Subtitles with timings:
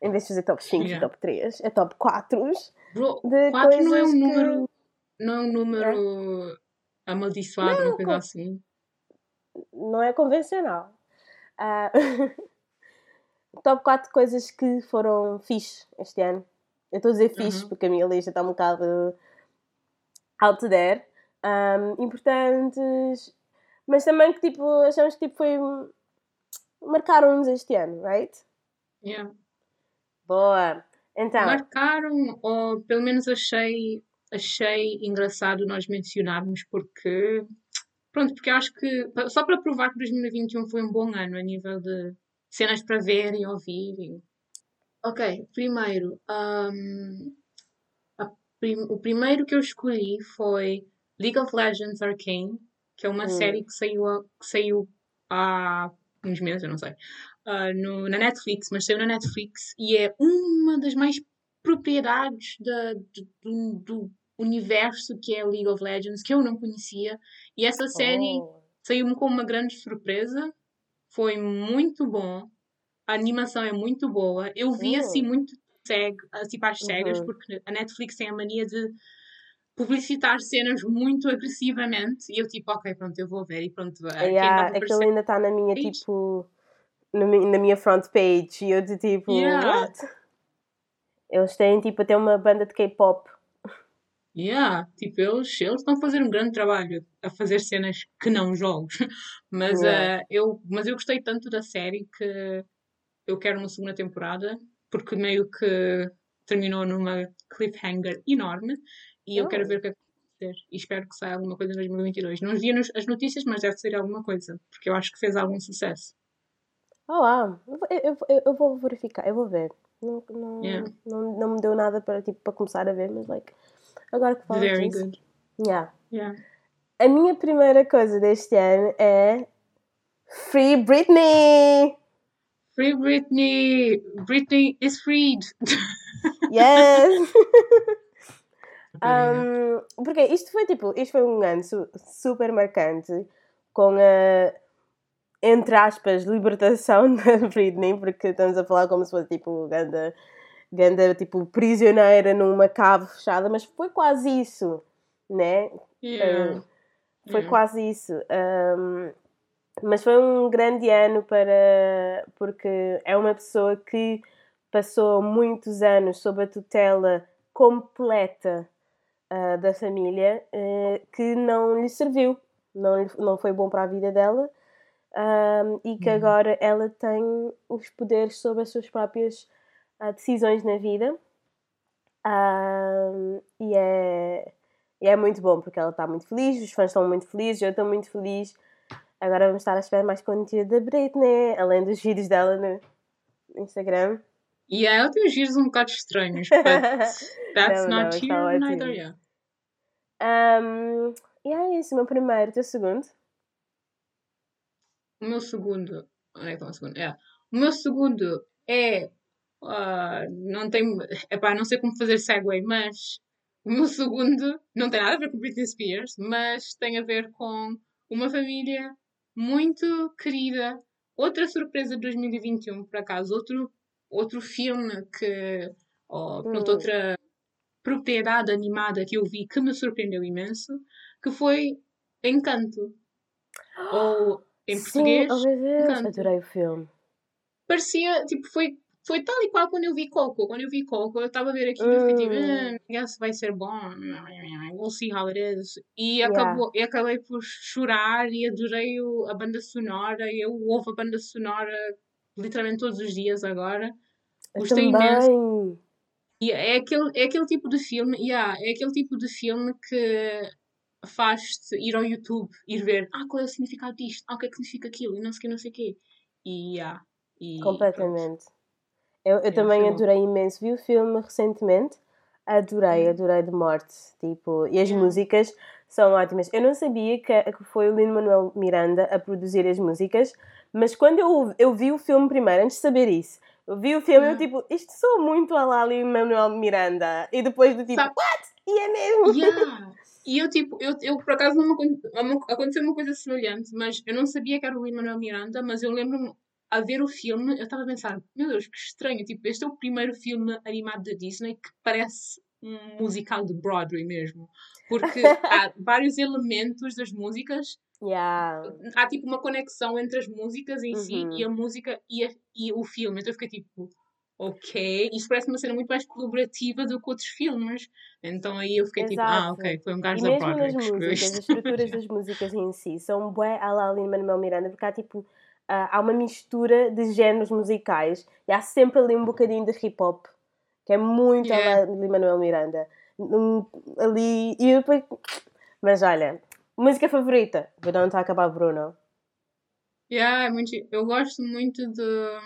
[0.00, 1.06] Em vez de fazer top 5 e Yeah.
[1.08, 2.42] top 3, é top 4.
[2.94, 4.68] Bro, de 4 não é um coisas que- número.
[5.20, 6.58] Não é um número
[7.06, 8.62] amaldiçoado, Não, uma coisa co- assim.
[9.72, 10.92] Não é convencional.
[11.56, 11.92] Ah,
[13.62, 16.44] top 4 coisas que foram fixe este ano.
[16.92, 17.68] Eu estou a dizer fixe Uhum.
[17.70, 19.16] porque a minha lista está um bocado
[20.42, 21.04] out there.
[21.44, 23.34] Um, importantes,
[23.86, 25.58] mas também que tipo, achamos que tipo, foi.
[26.80, 28.32] marcaram-nos este ano, right?
[29.04, 29.32] Yeah.
[30.26, 30.84] Boa!
[31.16, 37.44] Então, Marcaram, ou pelo menos achei, achei engraçado nós mencionarmos, porque.
[38.12, 39.10] Pronto, porque acho que.
[39.28, 42.14] Só para provar que 2021 foi um bom ano a nível de
[42.50, 43.94] cenas para ver e ouvir.
[43.98, 44.22] e-
[45.04, 45.20] Ok,
[45.52, 46.18] primeiro.
[48.18, 48.30] a
[48.60, 50.86] prim- o primeiro que eu escolhi foi
[51.20, 52.58] League of Legends Arcane,
[52.96, 53.28] que é uma Hum.
[53.28, 54.88] série que saiu, a- que saiu
[55.30, 55.90] há
[56.24, 56.94] uns meses, eu não sei,
[57.46, 61.16] ah, no- na Netflix, mas saiu na Netflix e é uma das mais
[61.62, 67.18] propriedades da- do, do- do universo que é League of Legends, que eu não conhecia.
[67.56, 70.52] E essa série oh, saiu-me com uma grande surpresa.
[71.10, 72.48] Foi muito bom.
[73.06, 74.52] A animação é muito boa.
[74.54, 75.00] Eu vi Hum.
[75.00, 75.52] assim muito
[75.86, 77.26] cego, assim para as cegas, Uhum.
[77.26, 78.90] porque a Netflix tem a mania de
[79.74, 82.26] publicitar cenas muito agressivamente.
[82.30, 83.62] E eu tipo, ok, pronto, eu vou ver.
[83.62, 86.46] E pronto, yeah, aquilo ainda está na minha tipo.
[87.12, 89.32] Na, na minha front page e eu de tipo.
[89.32, 89.66] Yeah.
[89.66, 89.98] What?
[91.30, 93.28] Eles têm tipo até uma banda de K-pop.
[94.34, 98.54] Yeah, tipo, eles, eles estão a fazer um grande trabalho a fazer cenas que não
[98.56, 98.96] jogos.
[99.50, 100.20] Mas, Yeah.
[100.20, 102.64] eh, eu, mas eu gostei tanto da série que
[103.26, 104.58] eu quero uma segunda temporada,
[104.90, 106.10] porque meio que
[106.46, 108.76] terminou numa cliffhanger enorme
[109.26, 109.68] e eu quero Oh.
[109.68, 110.64] ver o que é acontecer.
[110.70, 112.40] E espero que saia alguma coisa em 2022.
[112.40, 115.58] Não vi as notícias, mas deve ser alguma coisa, porque eu acho que fez algum
[115.60, 116.14] sucesso.
[117.08, 117.60] Oh, uau.
[117.68, 119.70] Eu, eu, eu, eu vou verificar, eu vou ver.
[120.00, 120.90] Não, não, Yeah.
[121.06, 123.52] não, não me deu nada para, tipo, para começar a ver, mas like,
[124.10, 125.04] agora que falas Very disso.
[125.04, 125.22] good.
[125.64, 125.92] Yeah.
[126.12, 126.36] Yeah.
[126.98, 129.46] A minha primeira coisa deste ano é
[130.50, 131.96] Free Britney!
[132.74, 134.02] Free Britney!
[134.26, 135.44] Britney is freed!
[136.50, 137.32] Yes!
[139.04, 143.26] Um, porque isto foi tipo, isto foi um ano su- super marcante
[143.72, 144.52] com a
[145.42, 150.14] entre aspas libertação da Britney, porque estamos a falar como se fosse tipo ganda,
[150.72, 154.80] ganda tipo prisioneira numa cave fechada, mas foi quase isso,
[155.28, 155.68] né?
[156.00, 156.60] yeah.
[157.28, 157.48] Foi Yeah.
[157.48, 158.12] quase isso.
[158.30, 159.10] Um,
[159.82, 164.20] mas foi um grande ano para porque é uma pessoa que
[164.70, 168.68] passou muitos anos sob a tutela completa
[169.30, 172.38] ah, da família eh, que não lhe serviu,
[172.74, 174.50] não, não foi bom para a vida dela
[175.16, 176.16] um, e que Uhum.
[176.16, 177.22] agora ela tem
[177.68, 179.48] os poderes sobre as suas próprias
[180.00, 181.16] ah, decisões na vida.
[182.24, 184.52] Um, e, é,
[185.00, 187.70] e é muito bom porque ela está muito feliz, os fãs estão muito felizes, eu
[187.70, 188.54] estou muito feliz.
[189.22, 192.80] Agora vamos estar a esperar mais conteúdo da Britney, além dos vídeos dela no
[193.62, 194.20] Instagram.
[194.68, 196.64] E ela tem uns giros um bocado estranhos, but
[197.54, 199.18] that's Não, não, not está here neither, yeah.
[200.20, 201.14] Um,
[201.44, 203.06] e é isso, o meu primeiro, o teu segundo.
[205.20, 206.08] O meu segundo.
[206.36, 206.98] Onde é que está o segundo?
[206.98, 207.16] É.
[207.52, 209.08] O meu segundo é.
[209.62, 210.82] ah, não tem.
[211.30, 213.20] Epá, não sei como fazer segue, mas.
[213.64, 217.30] O meu segundo não tem nada a ver com Britney Spears, mas tem a ver
[217.30, 217.76] com
[218.10, 218.96] uma família
[219.36, 220.80] muito querida.
[221.16, 223.34] Outra surpresa de 2021, por acaso.
[223.34, 223.72] Outro,
[224.10, 225.70] outro filme que.
[226.08, 226.74] Ou, pronto, Hum.
[226.74, 227.16] outra
[227.82, 230.72] propriedade animada que eu vi que me surpreendeu imenso,
[231.22, 231.78] que foi
[232.24, 232.94] Encanto.
[233.92, 235.48] Ou, em Sim, português, oh
[235.82, 236.08] Encanto.
[236.08, 236.88] adorei o filme.
[237.66, 240.46] parecia, tipo, foi, foi tal e qual quando eu vi Coco.
[240.46, 243.32] Quando eu vi Coco, eu estava a ver aquilo e fiquei tipo, ah, yes, vai
[243.32, 243.68] ser bom,
[244.74, 245.74] we'll see how it is.
[245.96, 246.28] E, Yeah.
[246.32, 250.24] acabou, e acabei por chorar e adorei o- a banda sonora.
[250.30, 251.76] e Eu ouvo a banda sonora
[252.38, 253.92] literalmente todos os dias agora.
[254.56, 255.28] Gostei imenso.
[256.40, 260.40] E é aquele, é aquele tipo de filme, yeah, é aquele tipo de filme que
[261.06, 264.24] faz-te ir ao YouTube, ir ver, ah, qual é o significado disto?
[264.28, 265.16] Ah, o que é que significa aquilo?
[265.16, 265.96] E não sei o que, não sei o quê.
[266.44, 267.00] E, yeah,
[267.40, 267.58] e
[267.92, 268.52] pronto.
[269.24, 270.60] Eu, eu também adorei imenso.
[270.60, 271.96] Vi o filme recentemente.
[272.44, 273.10] Adorei, Hum.
[273.10, 273.94] adorei de morte.
[274.20, 275.54] Tipo, e as músicas
[275.88, 276.50] são ótimas.
[276.52, 280.32] Eu não sabia que, que foi o Lin-Manuel Miranda a produzir as músicas,
[280.72, 284.00] mas quando eu, eu vi o filme primeiro, antes de saber isso, eu vi o
[284.00, 287.28] filme e eu tipo, isto soa muito a lá Lin-Manuel Miranda.
[287.32, 288.48] E depois do tipo, Sabe- what?
[288.66, 289.34] E é mesmo?
[289.34, 289.92] Yeah.
[290.24, 294.14] E eu, tipo, eu, eu por acaso não me aconteceu uma coisa semelhante, mas eu
[294.14, 296.32] não sabia que era o Lin-Manuel Miranda, mas eu lembro-me,
[296.72, 299.66] a ver o filme, eu estava a pensar, meu Deus, que estranho, tipo, este é
[299.66, 304.48] o primeiro filme animado da Disney que parece um musical de Broadway mesmo.
[304.88, 305.20] Porque
[305.70, 308.68] há vários elementos das músicas, Yeah.
[308.96, 311.38] há tipo uma conexão entre as músicas em si Uhum.
[311.38, 313.20] e a música e, a- e o filme.
[313.20, 313.88] Então eu fiquei tipo,
[314.38, 317.88] ok, isto parece uma cena muito mais colaborativa do que outros filmes.
[318.22, 319.52] Então aí eu fiquei tipo, ah, Exato.
[319.52, 322.72] ok, foi um gajo da mesmo Broadway que escreveu músicas, as estruturas das músicas em
[322.72, 325.24] si são bué a la Lin-Manuel Miranda, porque há tipo,
[325.68, 330.26] ah, há uma mistura de géneros musicais e há sempre ali um bocadinho de hip-hop,
[330.84, 331.92] que é muito a Yeah.
[331.92, 332.88] la Lin-Manuel Miranda.
[333.18, 333.64] Um,
[333.98, 335.02] ali, e depois...
[335.80, 336.40] Mas olha,
[336.76, 337.68] música favorita?
[337.84, 338.96] We don't talk about Bruno.
[340.10, 342.40] Yeah, é muito, eu gosto muito de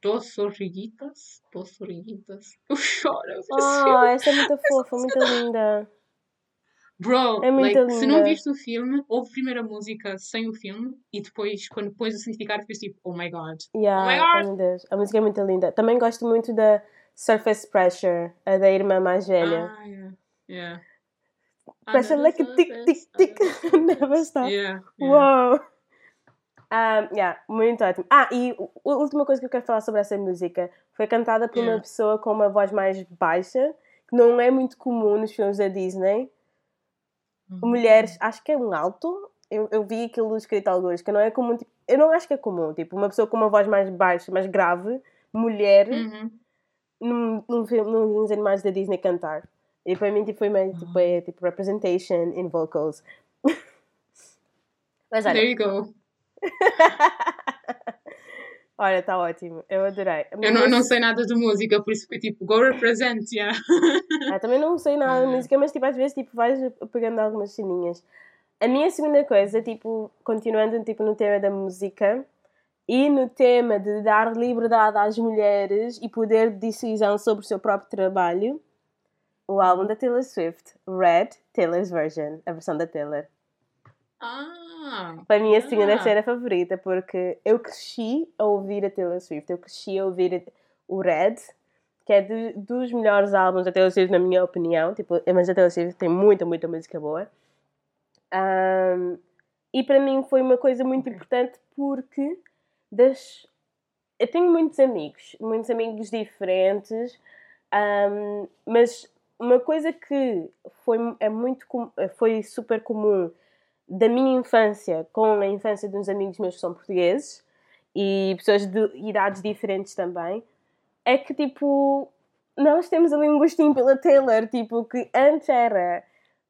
[0.00, 1.42] Dos Origuitas.
[1.52, 2.46] Dos Origuitas.
[2.70, 3.20] Eu choro.
[3.28, 4.08] eu Oh, filme.
[4.14, 5.90] essa é muito fofa, muito linda.
[6.98, 10.94] Bro, É like, se não viste o filme, ouve primeiro a música sem o filme
[11.12, 13.58] e depois, quando pões o significado, ficas tipo, oh my god.
[13.74, 14.46] Yeah, Oh my oh God.
[14.46, 15.72] meu Deus, a música é muito linda.
[15.72, 16.82] Também gosto muito da
[17.14, 19.70] Surface Pressure, a da irmã mais velha.
[19.78, 20.14] Ah, yeah.
[20.48, 20.82] Yeah.
[21.84, 23.38] Pressure like a tick, tick, tick.
[23.74, 24.48] Never stop.
[24.50, 25.52] Yeah, yeah.
[25.52, 25.60] Uou!
[26.72, 28.06] Um, yeah, muito ótimo.
[28.10, 31.58] Ah, e a última coisa que eu quero falar sobre essa música foi cantada por
[31.58, 31.82] uma Yeah.
[31.82, 33.74] pessoa com uma voz mais baixa,
[34.08, 36.30] que não é muito comum nos filmes da Disney.
[37.50, 37.70] Uhum.
[37.70, 39.30] Mulheres, acho que é um alto.
[39.50, 41.56] Eu, eu vi aquilo escrito alguns, que não é comum.
[41.56, 42.72] Tipo, eu não acho que é comum.
[42.74, 45.00] Tipo, uma pessoa com uma voz mais baixa, mais grave,
[45.32, 46.30] mulher, Uhum.
[47.00, 49.48] num, num filme, nos animais da Disney cantar.
[49.84, 53.04] E para mim tipo, foi meio tipo, é, tipo representation in vocals.
[55.10, 55.94] Mas olha, There you go.
[58.78, 59.64] olha, está ótimo.
[59.68, 60.26] Eu adorei.
[60.32, 63.56] Eu não, não sei nada de música, por isso fiquei tipo, go represent, yeah.
[64.32, 65.36] Ah, também não sei nada de Uhum.
[65.36, 66.58] música, mas tipo, às vezes tipo, vais
[66.92, 68.02] pegando algumas ceninhas.
[68.60, 72.24] A minha segunda coisa, tipo, continuando tipo, no tema da música,
[72.88, 77.58] E no tema de dar liberdade às mulheres e poder de decisão sobre o seu
[77.58, 78.62] próprio trabalho,
[79.48, 83.24] o álbum da Taylor Swift, Red, Taylor's Version, a versão da Taylor.
[84.20, 84.65] Ah!
[85.26, 85.86] Para mim, assim, ah.
[85.86, 90.04] deve ser a favorita, porque eu cresci a ouvir a Taylor Swift, eu cresci a
[90.04, 90.46] ouvir
[90.88, 91.36] o Red,
[92.04, 94.94] que é de, dos melhores álbuns da Taylor Swift, na minha opinião.
[94.94, 97.28] Tipo, mas a Taylor Swift tem muita, muita música boa.
[98.32, 99.18] Um,
[99.72, 102.38] e para mim foi uma coisa muito importante porque
[102.90, 103.46] das...
[104.18, 107.18] eu tenho muitos amigos, muitos amigos diferentes,
[107.74, 110.48] um, mas uma coisa que
[110.84, 111.66] foi, é muito,
[112.16, 113.30] foi super comum
[113.88, 117.44] da minha infância com a infância de uns amigos meus que são portugueses
[117.94, 120.42] e pessoas de idades diferentes também,
[121.04, 122.08] é que tipo,
[122.56, 126.02] nós temos ali um gostinho pela Taylor, tipo, que antes era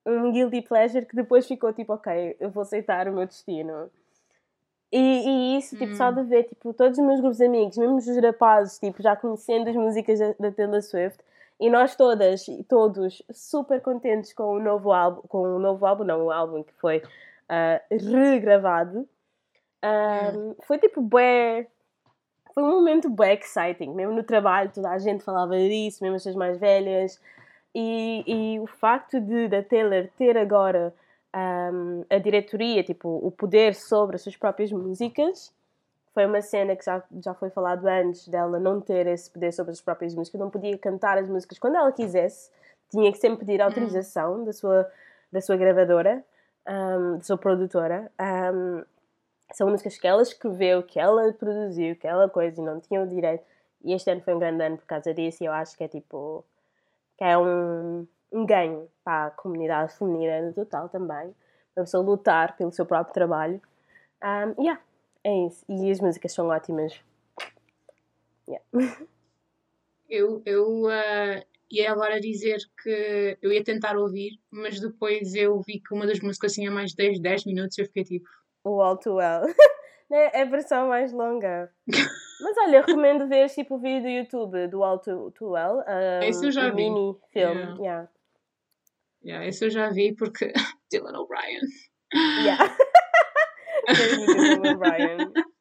[0.04, 3.90] um guilty pleasure que depois ficou tipo, ok, eu vou aceitar o meu destino.
[4.90, 5.96] E, e isso, tipo, hum.
[5.96, 9.16] só de ver, tipo, todos os meus grupos de amigos, mesmo os rapazes, tipo, já
[9.16, 11.18] conhecendo as músicas da, da Taylor Swift,
[11.58, 16.04] e nós todas e todos super contentes com o novo álbum, com o novo álbum,
[16.04, 19.08] não, o álbum que foi uh, regravado.
[19.84, 21.66] Um, foi tipo bué,
[22.54, 26.22] foi um momento bué exciting, mesmo no trabalho toda a gente falava disso, mesmo as
[26.22, 27.20] pessoas mais velhas.
[27.74, 30.94] E, e o facto de da Taylor ter agora
[31.34, 35.52] um, a diretoria, tipo, o poder sobre as suas próprias músicas,
[36.16, 39.72] foi uma cena que já, já foi falado antes dela não ter esse poder sobre
[39.72, 42.50] as próprias músicas, não podia cantar as músicas quando ela quisesse,
[42.90, 44.90] tinha que sempre pedir autorização da sua,
[45.30, 46.24] da sua gravadora,
[46.66, 48.10] um, da sua produtora.
[48.18, 48.82] Um,
[49.52, 53.06] são músicas que ela escreveu, que ela produziu, que ela coisa e não tinha o
[53.06, 53.44] direito.
[53.84, 55.88] E este ano foi um grande ano por causa disso e eu acho que é
[55.88, 56.42] tipo.
[57.18, 61.34] que é um, um ganho para a comunidade feminina no total também.
[61.74, 63.60] Para a pessoa lutar pelo seu próprio trabalho.
[64.24, 64.80] Um, yeah,
[65.26, 65.64] é isso.
[65.68, 66.94] E as músicas são ótimas.
[68.48, 68.64] Yeah.
[70.08, 75.80] Eu, eu uh, ia agora dizer que eu ia tentar ouvir, mas depois eu vi
[75.80, 78.28] que uma das músicas tinha mais de 10, 10 minutos e eu fiquei tipo.
[78.62, 79.42] O All Too Well.
[80.12, 81.72] é a versão mais longa.
[82.40, 85.78] Mas olha, recomendo ver tipo o vídeo do YouTube do All Too, too Well.
[85.88, 86.76] Um, esse eu já vi.
[86.76, 87.60] mini filme.
[87.60, 87.76] Yeah.
[87.80, 88.08] Yeah.
[89.24, 89.46] yeah.
[89.48, 90.52] esse eu já vi porque
[90.88, 91.62] Dylan O'Brien.
[92.14, 92.76] Yeah.
[94.78, 95.32] Brian.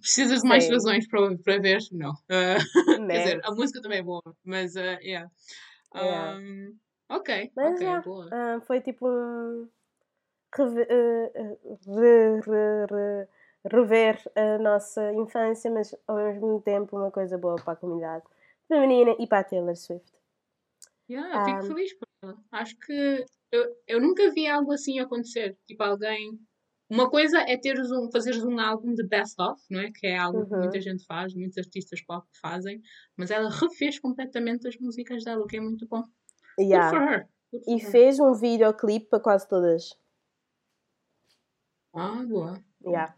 [0.00, 0.72] Precisas de mais Sim.
[0.72, 1.78] razões para, para ver?
[1.92, 2.12] Não.
[2.12, 2.16] Uh,
[3.08, 5.30] quer dizer, a música também é boa, mas uh, yeah.
[5.94, 6.38] yeah.
[6.38, 6.76] Um,
[7.08, 8.26] ok, mas, ok, yeah, boa.
[8.26, 9.06] Uh, foi tipo.
[10.56, 10.88] Rever,
[11.86, 13.28] re, re, re,
[13.70, 18.24] rever a nossa infância, mas ao mesmo tempo uma coisa boa para a comunidade
[18.66, 20.12] feminina e para a Taylor Swift.
[21.10, 22.38] Yeah, fico um, feliz por ela.
[22.52, 25.56] Acho que eu, eu nunca vi algo assim acontecer.
[25.66, 26.38] Tipo, alguém
[26.90, 29.90] uma coisa é teres um, fazeres um álbum de best-of, não é?
[29.92, 30.48] Que é algo uhum.
[30.48, 32.80] que muita gente faz, muitos artistas pop fazem,
[33.16, 36.02] mas ela refez completamente as músicas dela, o que é muito bom.
[36.58, 36.90] Yeah.
[36.90, 37.28] Good for her.
[37.52, 37.90] Good for e her.
[37.90, 39.90] fez um videoclipe para quase todas.
[41.94, 42.62] Ah, boa.
[42.84, 43.14] Yeah.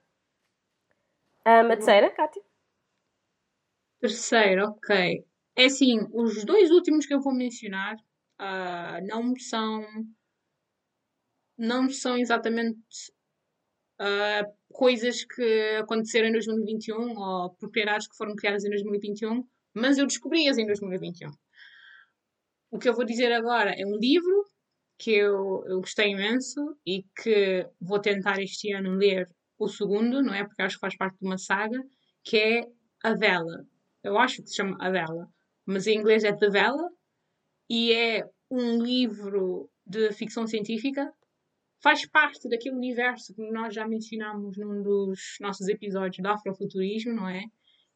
[1.47, 2.43] Um, a terceira, Kátia?
[4.01, 5.25] Terceira, ok.
[5.57, 7.97] É assim, os dois últimos que eu vou mencionar
[8.41, 9.85] uh, não são
[11.59, 13.13] não são exatamente
[14.01, 20.07] uh, coisas que aconteceram em 2021 ou propriedades que foram criadas em 2021, mas eu
[20.07, 21.31] descobri-as em 2021.
[22.71, 24.45] O que eu vou dizer agora é um livro
[24.99, 29.27] que eu, eu gostei imenso e que vou tentar este ano ler
[29.59, 30.45] o segundo, não é?
[30.45, 31.83] Porque acho que faz parte de uma saga,
[32.25, 32.63] que é
[33.03, 33.67] A Vela.
[34.03, 35.29] Eu acho que se chama A Vela,
[35.67, 36.89] mas em inglês é The Vela
[37.69, 41.13] e é um livro de ficção científica
[41.83, 47.29] faz parte daquele universo que nós já mencionámos num dos nossos episódios do Afrofuturismo, não
[47.29, 47.45] é?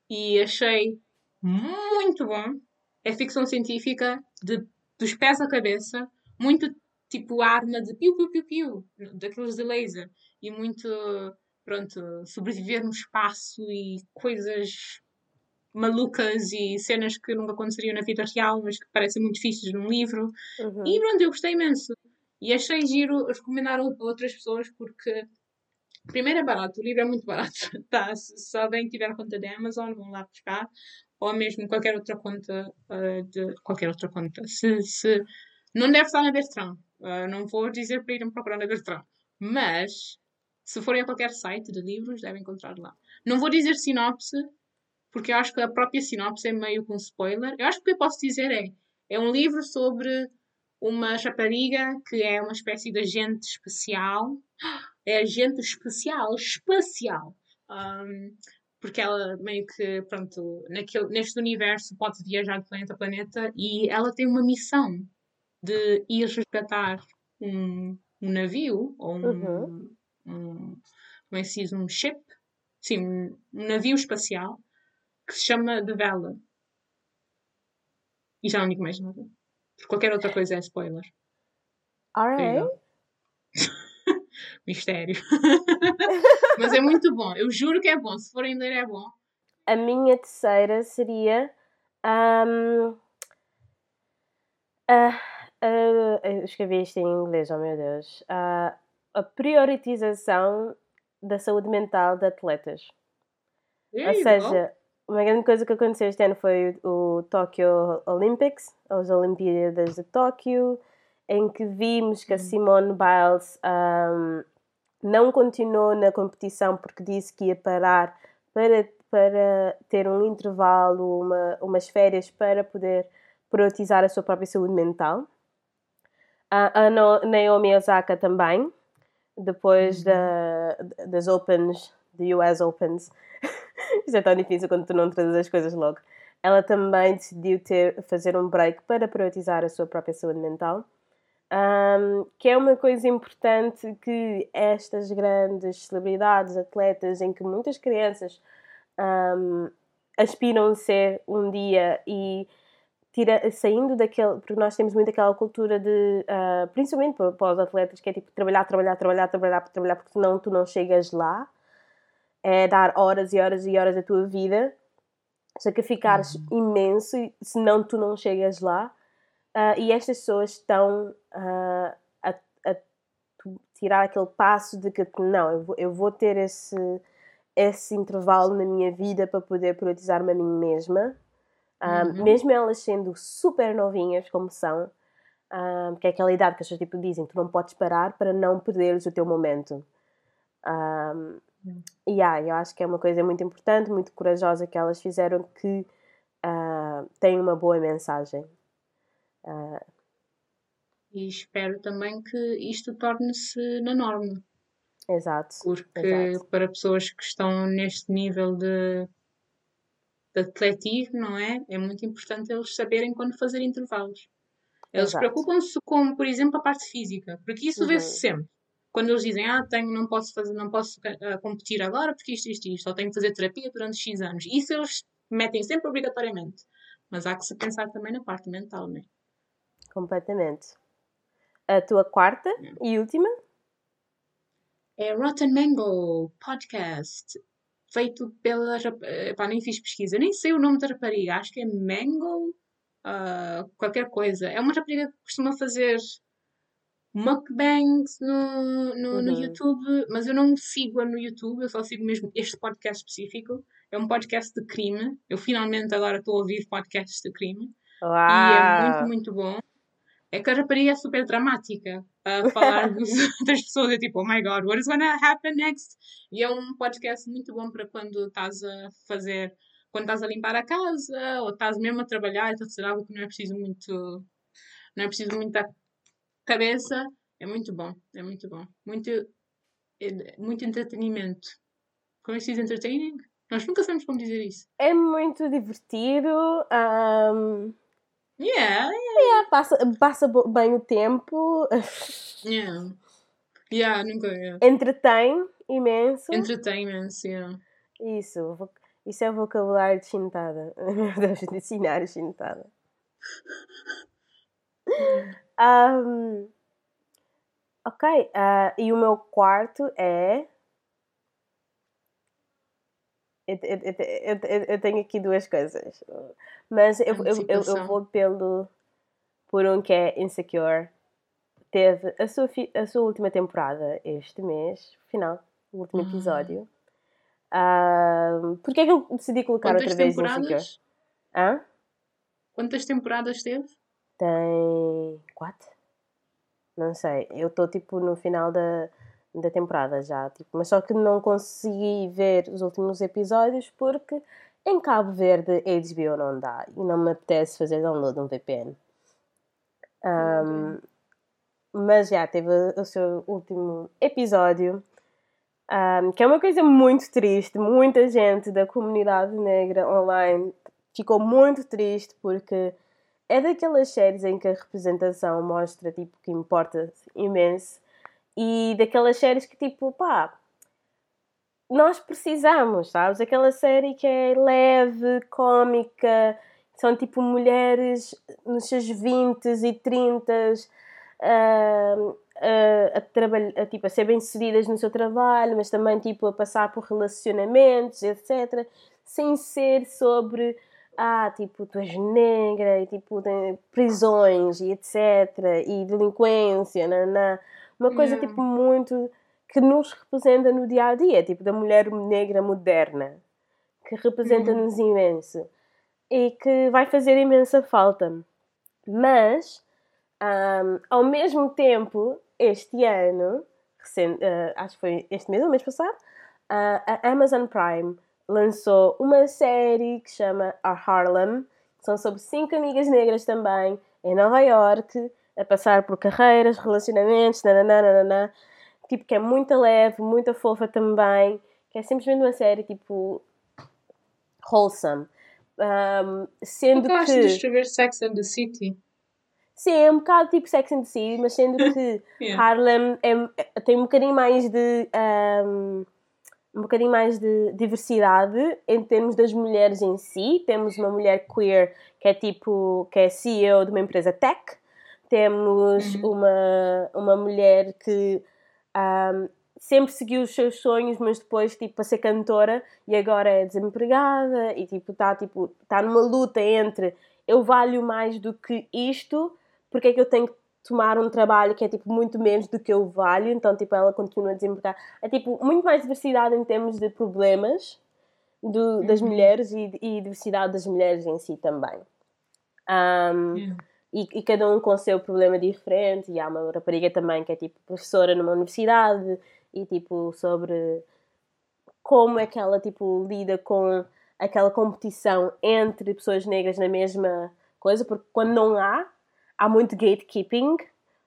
[0.08, 0.98] E achei
[1.42, 2.60] muito bom.
[3.04, 4.64] É ficção científica de,
[4.98, 6.08] dos pés à cabeça,
[6.40, 6.74] muito
[7.10, 10.10] tipo arma de piu piu piu piu, daqueles de laser,
[10.42, 10.88] e muito,
[11.64, 15.00] pronto, sobreviver no espaço e coisas
[15.74, 19.88] malucas e cenas que nunca aconteceriam na vida real, mas que parecem muito difíceis num
[19.88, 20.30] livro.
[20.60, 20.86] Uhum.
[20.86, 21.92] E pronto, eu gostei imenso.
[22.44, 25.26] E achei giro recomendar a outras pessoas porque,
[26.06, 27.52] primeiro, é barato, o livro é muito barato.
[27.88, 28.14] Tá?
[28.14, 30.68] Se, se alguém tiver conta da Amazon, vão lá buscar,
[31.18, 34.42] ou mesmo qualquer outra conta uh, de qualquer outra conta.
[34.46, 35.22] Se, se,
[35.74, 39.04] não deve estar na Bertrand, uh, não vou dizer para irem procurar na Bertrand,
[39.40, 40.18] mas
[40.62, 42.94] se forem a qualquer site de livros, devem encontrar lá.
[43.24, 44.36] Não vou dizer sinopse,
[45.10, 47.54] porque eu acho que a própria sinopse é meio com spoiler.
[47.58, 48.64] Eu acho que o que eu posso dizer é:
[49.08, 50.28] é um livro sobre
[50.80, 54.36] uma rapariga que é uma espécie de agente especial.
[55.06, 57.36] É agente especial, espacial.
[57.70, 58.34] Um,
[58.80, 63.90] porque ela meio que, pronto, naquele, neste universo pode viajar de planeta a planeta e
[63.90, 64.98] ela tem uma missão
[65.62, 67.04] de ir resgatar
[67.40, 69.96] um, um navio ou um, Uhum.
[70.26, 70.58] um,
[71.28, 72.18] como é que se diz, um ship,
[72.80, 74.58] sim, um, um navio espacial
[75.26, 76.34] que se chama The Vela.
[78.42, 79.22] E já não digo mais nada.
[79.76, 81.04] Porque qualquer outra coisa é spoiler.
[82.16, 82.68] Alright.
[84.66, 85.16] Mistério.
[86.58, 87.34] Mas é muito bom.
[87.36, 88.16] Eu juro que é bom.
[88.18, 89.06] Se forem ler, é bom.
[89.66, 91.50] A minha terceira seria.
[92.02, 92.96] ahm,
[94.88, 95.20] a-
[95.60, 98.22] a- eu escrevi isto em inglês, oh meu Deus.
[98.28, 98.76] Ah,
[99.14, 100.76] a prioritização
[101.22, 102.86] da saúde mental de atletas.
[103.92, 104.72] There Ou seja,
[105.06, 110.02] uma grande coisa que aconteceu este ano foi o, o Tokyo Olympics, as Olimpíadas de
[110.04, 110.78] Tóquio,
[111.28, 112.42] em que vimos que a Uhum.
[112.42, 114.42] Simone Biles ahm,
[115.02, 118.18] não continuou na competição porque disse que ia parar
[118.52, 123.06] para, para ter um intervalo, uma, umas férias para poder
[123.50, 125.24] priorizar a sua própria saúde mental.
[126.50, 128.72] A, a Naomi Osaka também,
[129.36, 130.04] depois Uhum.
[130.04, 133.10] da, das Opens, de US Opens.
[134.06, 135.98] Isto é tão difícil quando tu não trazes as coisas logo.
[136.42, 140.84] Ela também decidiu ter, fazer um break para priorizar a sua própria saúde mental.
[141.52, 148.40] Um, que é uma coisa importante que estas grandes celebridades, atletas, em que muitas crianças
[148.98, 149.70] um,
[150.18, 152.48] aspiram a ser um dia e
[153.12, 157.58] tira, saindo daquele, porque nós temos muito aquela cultura de, ah, principalmente para, para os
[157.60, 161.48] atletas, que é tipo trabalhar, trabalhar, trabalhar, trabalhar, trabalhar, porque senão tu não chegas lá,
[162.44, 164.72] é dar horas e horas e horas da tua vida,
[165.58, 168.92] sacrificares imenso, e senão tu não chegas lá,
[169.54, 172.30] Ah, e estas pessoas estão ah, a,
[172.66, 172.76] a
[173.74, 176.76] tirar aquele passo de que não, eu vou, eu vou ter esse,
[177.54, 181.16] esse intervalo na minha vida para poder priorizar-me a mim mesma.
[181.80, 182.24] Ah, Uhum.
[182.24, 184.90] Mesmo elas sendo super novinhas, como são,
[185.50, 188.32] ah, porque é aquela idade que as pessoas tipo, dizem tu não podes parar para
[188.32, 189.84] não perderes o teu momento.
[190.64, 191.14] Ah,
[192.06, 195.42] e ah, eu acho que é uma coisa muito importante, muito corajosa que elas fizeram
[195.44, 195.86] que
[196.42, 198.44] ah, tem uma boa mensagem.
[199.44, 199.80] Ah,
[201.14, 204.44] E espero também que isto torne-se na norma.
[205.08, 205.56] exato.
[205.62, 206.46] Porque Exato.
[206.50, 209.08] para pessoas que estão neste nível de,
[210.34, 211.64] de atletismo, não é?
[211.68, 214.28] É muito importante eles saberem quando fazer intervalos.
[214.92, 218.20] Eles preocupam-se com, por exemplo, a parte física, porque isso vê-se Uhum.
[218.20, 218.50] sempre.
[218.94, 222.48] Quando eles dizem, ah, tenho, não posso fazer, não posso ah, competir agora porque isto,
[222.48, 224.46] isto, isto, ou tenho que fazer terapia durante X anos.
[224.46, 226.62] Isso eles metem sempre obrigatoriamente.
[227.10, 229.02] Mas há que se pensar também na parte mental, não é?
[229.92, 230.68] Completamente.
[231.66, 232.48] A tua quarta
[232.80, 233.28] e última?
[234.96, 237.40] É Rotten Mango Podcast,
[237.92, 238.78] feito pela.
[239.02, 242.54] eh, Pá, nem fiz pesquisa, nem sei o nome da rapariga, acho que é Mango,
[243.02, 244.48] ah, qualquer coisa.
[244.48, 245.98] É uma rapariga que costuma fazer
[247.14, 249.40] mukbangs no, no, no Uhum.
[249.42, 253.64] YouTube, mas eu não sigo-a no YouTube, eu só sigo mesmo este podcast específico.
[253.92, 255.16] É um podcast de crime.
[255.28, 257.70] Eu finalmente agora estou a ouvir podcasts de crime.
[258.28, 259.06] E é muito, Uau!
[259.06, 259.58] muito bom.
[260.32, 263.08] É que a rapariga é super dramática a falar dos,
[263.46, 263.92] das pessoas.
[263.92, 265.96] É tipo, oh my god, what is gonna happen next?
[266.32, 269.54] E é um podcast muito bom para quando estás a fazer,
[269.92, 272.88] quando estás a limpar a casa ou estás mesmo a trabalhar e estás a fazer
[272.88, 274.24] algo que não é preciso muito,
[274.96, 275.64] não é preciso muita
[276.44, 277.04] cabeça.
[277.40, 278.64] É muito bom, é muito bom.
[278.86, 279.10] Muito,
[280.00, 281.48] é- muito entretenimento.
[282.22, 283.16] Como é que se diz entertaining?
[283.50, 284.66] Nós nunca sabemos como dizer isso.
[284.78, 286.28] É muito divertido.
[286.70, 287.72] ahm,
[288.40, 291.68] Yeah, yeah, passa, passa bo- bem o tempo.
[292.44, 292.90] yeah.
[293.72, 294.26] Yeah, nunca.
[294.26, 294.58] Yeah.
[294.66, 296.34] Entretém imenso.
[296.34, 297.56] Entertainment, yeah.
[298.00, 298.68] Isso.
[299.06, 300.74] Isso é o vocabulário de chintada.
[300.96, 302.66] Meu Deus, dicionário chintada.
[305.56, 306.48] Ahm,
[307.84, 308.30] ok.
[308.34, 310.46] ah, e o meu quarto é.
[313.46, 316.02] Eu, eu- eu- eu- tenho aqui duas coisas.
[316.70, 318.66] Mas eu, eu, vou pelo.
[319.48, 320.88] Por um que é Insecure.
[321.70, 325.38] Teve a sua, a sua última temporada este mês, final,
[325.72, 326.04] o último Ah.
[326.08, 326.68] episódio.
[327.52, 330.80] Ahm, Porquê é que eu decidi colocar Quantas outra vez Insecure?
[331.34, 331.60] Hã?
[332.54, 333.66] Quantas temporadas teve?
[334.16, 335.68] Tem quatro?
[336.76, 337.26] Não sei.
[337.30, 338.88] Eu estou tipo no final da,
[339.34, 340.30] da temporada já.
[340.30, 344.22] Tipo, mas só que não consegui ver os últimos episódios porque
[344.64, 348.74] em Cabo Verde HBO não dá e não me apetece fazer download um VPN.
[350.02, 350.78] Ahm,
[351.72, 354.82] mas já teve o seu último episódio
[355.70, 357.58] Um, que é uma coisa muito triste.
[357.58, 360.52] Muita gente da comunidade negra online
[360.94, 362.74] ficou muito triste porque
[363.28, 367.80] é daquelas séries em que a representação mostra tipo que importa imenso
[368.36, 370.38] e daquelas séries que tipo pá
[371.70, 373.20] nós precisamos, sabes?
[373.20, 376.38] Aquela série que é leve, cómica,
[376.76, 384.04] são tipo mulheres nos seus 20 e 30 uh, a, a, a, tipo, a ser
[384.04, 388.66] bem-sucedidas no seu trabalho, mas também tipo, a passar por relacionamentos, etc.
[389.04, 390.56] Sem ser sobre,
[390.96, 393.22] ah, tipo, tu és negra e tipo,
[393.70, 395.64] prisões e etc.
[395.66, 397.38] E delinquência, nanã.
[397.78, 399.10] uma coisa tipo muito
[399.48, 403.16] que nos representa no dia a dia, tipo da mulher negra moderna,
[403.86, 404.90] que representa-nos uhum.
[404.90, 405.48] imenso
[406.10, 408.12] e que vai fazer imensa falta.
[408.86, 409.62] Mas,
[410.22, 413.44] um, ao mesmo tempo, este ano,
[413.78, 415.96] recente, uh, acho que foi este mês ou mês passado,
[416.50, 417.96] uh, a Amazon Prime
[418.28, 421.42] lançou uma série que chama A Harlem,
[421.78, 427.42] que são sobre cinco amigas negras também, em Nova York, a passar por carreiras, relacionamentos,
[427.42, 428.32] nananana,
[428.88, 433.20] tipo, que é muito leve, muito fofa também, que é simplesmente uma série, tipo,
[434.50, 435.06] wholesome.
[435.58, 437.20] Um, sendo eu que...
[437.20, 438.76] de escrever Sex and the City.
[439.54, 442.42] Sim, é um bocado tipo Sex and the City, mas sendo que yeah.
[442.42, 444.88] Harlem é, tem um bocadinho mais de
[445.46, 445.86] um,
[446.54, 450.42] um bocadinho mais de diversidade em termos das mulheres em si.
[450.46, 454.40] Temos uma mulher queer que é tipo que é CEO de uma empresa tech.
[455.08, 456.12] Temos uhum.
[456.12, 458.22] uma, uma mulher que
[458.76, 463.46] um, sempre seguiu os seus sonhos, mas depois, tipo, para ser cantora e agora é
[463.46, 466.94] desempregada e, tipo, está tipo, tá numa luta entre
[467.26, 469.36] eu valho mais do que isto,
[469.70, 470.34] porque é que eu tenho que
[470.66, 473.92] tomar um trabalho que é, tipo, muito menos do que eu valho, então, tipo, ela
[473.92, 474.76] continua desempregada.
[475.02, 477.78] É, tipo, muito mais diversidade em termos de problemas
[478.42, 479.08] do, das uhum.
[479.08, 481.78] mulheres e, e, diversidade das mulheres em si também.
[482.68, 483.56] Um, yeah.
[483.92, 486.10] E, e, cada um com o seu problema diferente.
[486.10, 489.18] E há uma rapariga também que é tipo professora numa universidade
[489.52, 490.82] e tipo sobre
[491.82, 493.84] como é que ela tipo lida com
[494.18, 498.86] aquela competição entre pessoas negras na mesma coisa, porque quando não há,
[499.44, 500.56] há muito gatekeeping,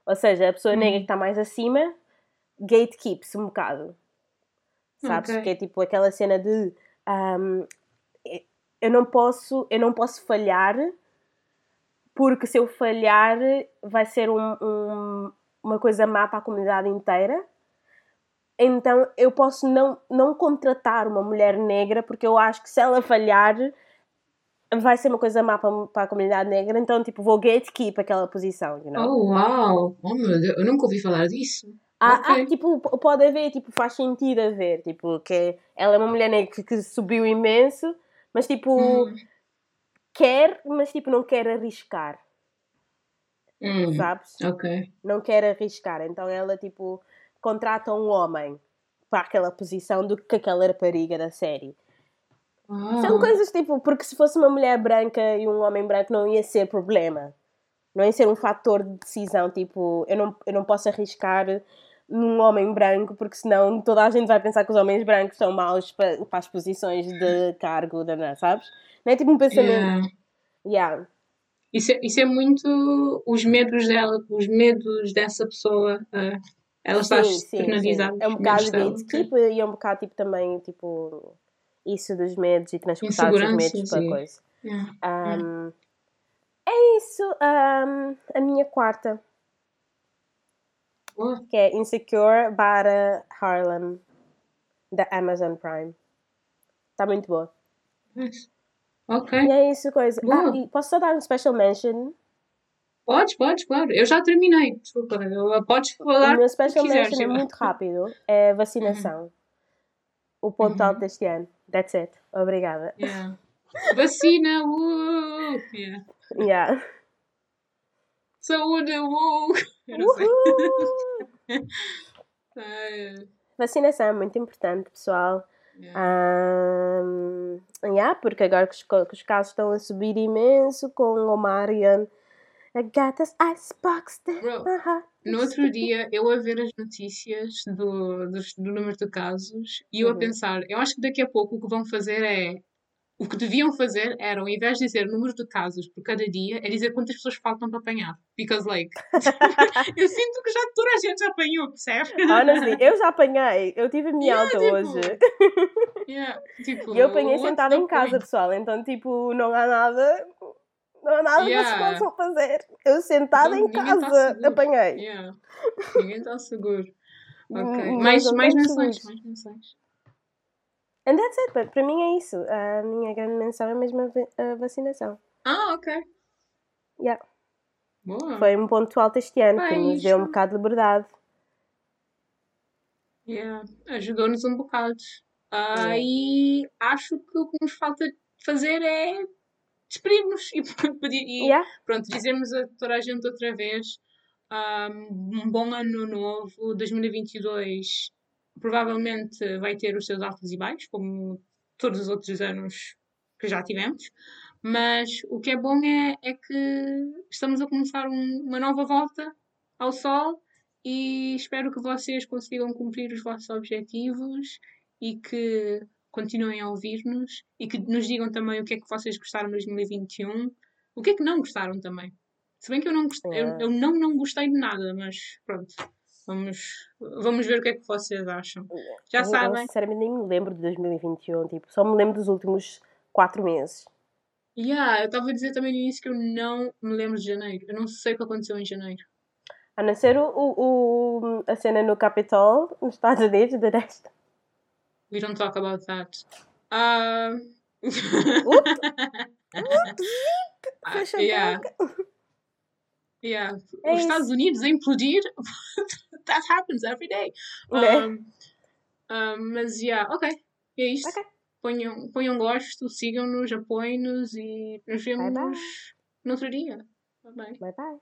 [0.06, 1.94] ou seja, a pessoa negra que está mais acima
[2.60, 3.96] gatekeeps um bocado,
[4.98, 5.30] sabes?
[5.30, 5.42] Okay.
[5.42, 6.74] Que é tipo aquela cena de
[7.08, 7.68] um,
[8.82, 10.76] eu não posso, eu não posso falhar
[12.16, 13.38] porque se eu falhar
[13.84, 15.32] vai ser um, um,
[15.64, 17.44] uma coisa má para a comunidade inteira
[18.60, 23.02] então eu posso não, não contratar uma mulher negra porque eu acho que se ela
[23.02, 23.56] falhar
[24.76, 28.28] vai ser uma coisa má para, para a comunidade negra, então tipo vou gatekeep aquela
[28.28, 29.10] posição, you know?
[29.10, 29.98] Oh, uau!
[30.02, 31.68] Oh, meu Deus, eu nunca ouvi falar disso.
[32.00, 32.44] Há, okay.
[32.44, 36.54] há, tipo, pode haver, tipo, faz sentido haver, tipo, que ela é uma mulher negra
[36.54, 37.96] que, que subiu imenso,
[38.34, 39.16] mas tipo, hum.
[40.14, 42.20] quer, mas tipo, não quer arriscar.
[43.60, 43.94] Hum.
[43.96, 44.36] Sabes?
[44.44, 44.92] Ok.
[45.04, 47.02] Não quer arriscar, então ela, tipo,
[47.42, 48.60] contrata um homem
[49.10, 51.76] para aquela posição do que aquela rapariga da série.
[52.70, 53.02] Ah.
[53.02, 56.44] São coisas tipo, porque se fosse uma mulher branca e um homem branco não ia
[56.44, 57.34] ser problema.
[57.96, 61.48] Não ia ser um fator de decisão, tipo, eu não, eu não posso arriscar
[62.08, 65.52] num homem branco, porque senão toda a gente vai pensar que os homens brancos são
[65.52, 68.06] maus para, para as posições de cargo,
[68.38, 68.68] sabes?
[69.06, 69.72] Não é tipo um pensamento.
[69.72, 70.08] Yeah.
[70.66, 71.08] yeah.
[71.74, 76.00] Isso, é, isso é muito os medos dela, os medos dessa pessoa.
[76.14, 76.40] Uh,
[76.84, 78.16] ela está externalizada.
[78.22, 79.54] É um bocado de gatekeep okay.
[79.54, 81.36] e é um bocado tipo, também tipo,
[81.88, 84.42] isso dos medos e transportar os medos para coisa.
[84.64, 84.92] Yeah.
[85.04, 85.74] Um, yeah.
[86.68, 87.24] É isso.
[87.24, 89.22] Um, a minha quarta.
[91.16, 91.38] Oh.
[91.50, 94.00] Que é Insecure para Harlem,
[94.92, 95.96] da Amazon Prime.
[96.92, 97.52] Está muito boa.
[98.16, 98.50] Nice.
[99.08, 99.40] Ok.
[99.40, 100.22] E é isso, coisa.
[100.30, 102.12] Ah, e posso só dar um special mention?
[103.06, 103.92] Pode, pode, claro.
[103.94, 105.18] Eu já terminei, desculpa.
[105.66, 106.36] Podes falar.
[106.36, 108.14] O meu special mention é muito rápido.
[108.28, 109.24] É vacinação.
[109.24, 109.32] Uhum.
[110.48, 111.02] O ponto alto uhum.
[111.02, 111.46] deste ano.
[111.70, 112.14] That's it.
[112.32, 112.94] Obrigada.
[112.98, 113.38] Yeah.
[113.98, 115.62] Vacina, uh!
[115.74, 116.06] Yeah.
[116.40, 116.82] yeah.
[118.40, 119.54] Saúde, uh!
[123.58, 125.46] Vacinação é muito importante, pessoal.
[125.78, 127.04] Yeah.
[127.04, 131.36] Um, yeah, porque agora que os, que os, casos estão a subir imenso com o
[131.36, 132.08] Marian.
[132.78, 134.22] I got this icebox.
[134.24, 134.64] Bro,
[135.26, 140.02] no outro dia eu a ver as notícias do, do, do número de casos e
[140.02, 140.14] eu uhum.
[140.14, 142.62] a pensar, eu acho que daqui a pouco o que vão fazer é
[143.20, 146.60] o que deviam fazer era, ao invés de dizer número de casos por cada dia,
[146.64, 148.14] é dizer quantas pessoas faltam para apanhar.
[148.38, 148.92] Because, like,
[149.98, 152.32] eu sinto que já toda a gente já apanhou, percebe?
[152.32, 153.74] Honestly, eu já apanhei.
[153.76, 155.18] Eu tive a minha Yeah, alta tipo, hoje.
[156.08, 158.24] Yeah, tipo, eu apanhei sentada em casa, point?
[158.24, 158.54] pessoal.
[158.54, 160.28] Então, tipo, não há nada.
[161.04, 161.70] Não há nada que Yeah.
[161.78, 162.68] vocês possam fazer.
[162.86, 164.48] Eu sentada Então, em tá casa, seguro.
[164.48, 165.00] apanhei.
[165.00, 165.36] Yeah.
[165.96, 166.86] Ninguém está seguro.
[167.50, 167.64] Ok.
[167.64, 169.78] Hum, Mais, não mais estamos menções, mais menções.
[171.06, 172.36] And that's it, but para mim é isso.
[172.50, 175.18] A minha grande menção é mesmo a, va- a vacinação.
[175.46, 175.94] Ah, ok.
[177.00, 177.26] Yeah.
[178.04, 178.38] Boa.
[178.38, 181.06] Foi um ponto alto este ano, que Bem, nos deu um bocado de liberdade.
[183.28, 183.64] Yeah.
[183.88, 184.96] Ajudou-nos um bocado.
[185.52, 185.98] Ah, Yeah.
[186.00, 188.06] E acho que o que nos falta
[188.46, 189.24] fazer é
[189.90, 190.62] despedir-nos e,
[191.02, 191.66] pedir, e Yeah.
[191.86, 194.00] pronto, dizermos a toda a gente outra vez
[194.50, 198.12] ah, um bom ano novo, 2022
[198.60, 201.42] provavelmente vai ter os seus altos e baixos, como
[201.78, 202.96] todos os outros anos
[203.40, 204.10] que já tivemos,
[204.64, 209.32] mas o que é bom é, é que estamos a começar um- uma nova volta
[209.78, 210.42] ao sol
[210.84, 214.60] e espero que vocês consigam cumprir os vossos objetivos
[215.00, 215.82] e que
[216.22, 219.52] continuem a ouvir-nos e que nos digam também o que é que vocês gostaram de
[219.54, 220.52] 2021,
[220.96, 222.12] o que é que não gostaram também.
[222.60, 223.64] Se bem que eu não gostei, eu, Yeah.
[223.64, 225.74] eu não, não gostei de nada, mas pronto,
[226.26, 228.66] vamos, vamos ver o que é que vocês acham.
[229.12, 229.62] Já Eu, sabem.
[229.68, 231.48] sinceramente, nem me lembro de 2021.
[231.48, 232.80] Tipo, só me lembro dos últimos
[233.14, 233.86] quatro meses.
[234.58, 237.64] Yeah, eu estava a dizer também no início que eu não me lembro de janeiro.
[237.68, 239.04] Eu não sei o que aconteceu em janeiro.
[239.76, 244.10] A não ser o, o- o- a cena no Capitol, nos Estados Unidos, de resto.
[245.12, 246.10] We don't talk about that.
[246.70, 247.32] Ah,
[250.86, 251.60] Ah, Fecha a yeah,
[253.24, 253.58] yeah.
[253.84, 255.22] É Os Estados Unidos a implodir,
[256.26, 257.32] that happens every day.
[257.72, 258.06] Né?
[258.06, 258.26] Um,
[259.10, 260.30] um, mas, yeah, ok.
[260.78, 261.10] É isto.
[261.10, 261.24] Ok.
[261.62, 265.52] Ponham, ponham gosto, sigam-nos, apoiem-nos e nos vemos bye.
[266.24, 266.86] no outro dia.
[267.24, 267.58] Bye bye.
[267.60, 267.98] Bye bye.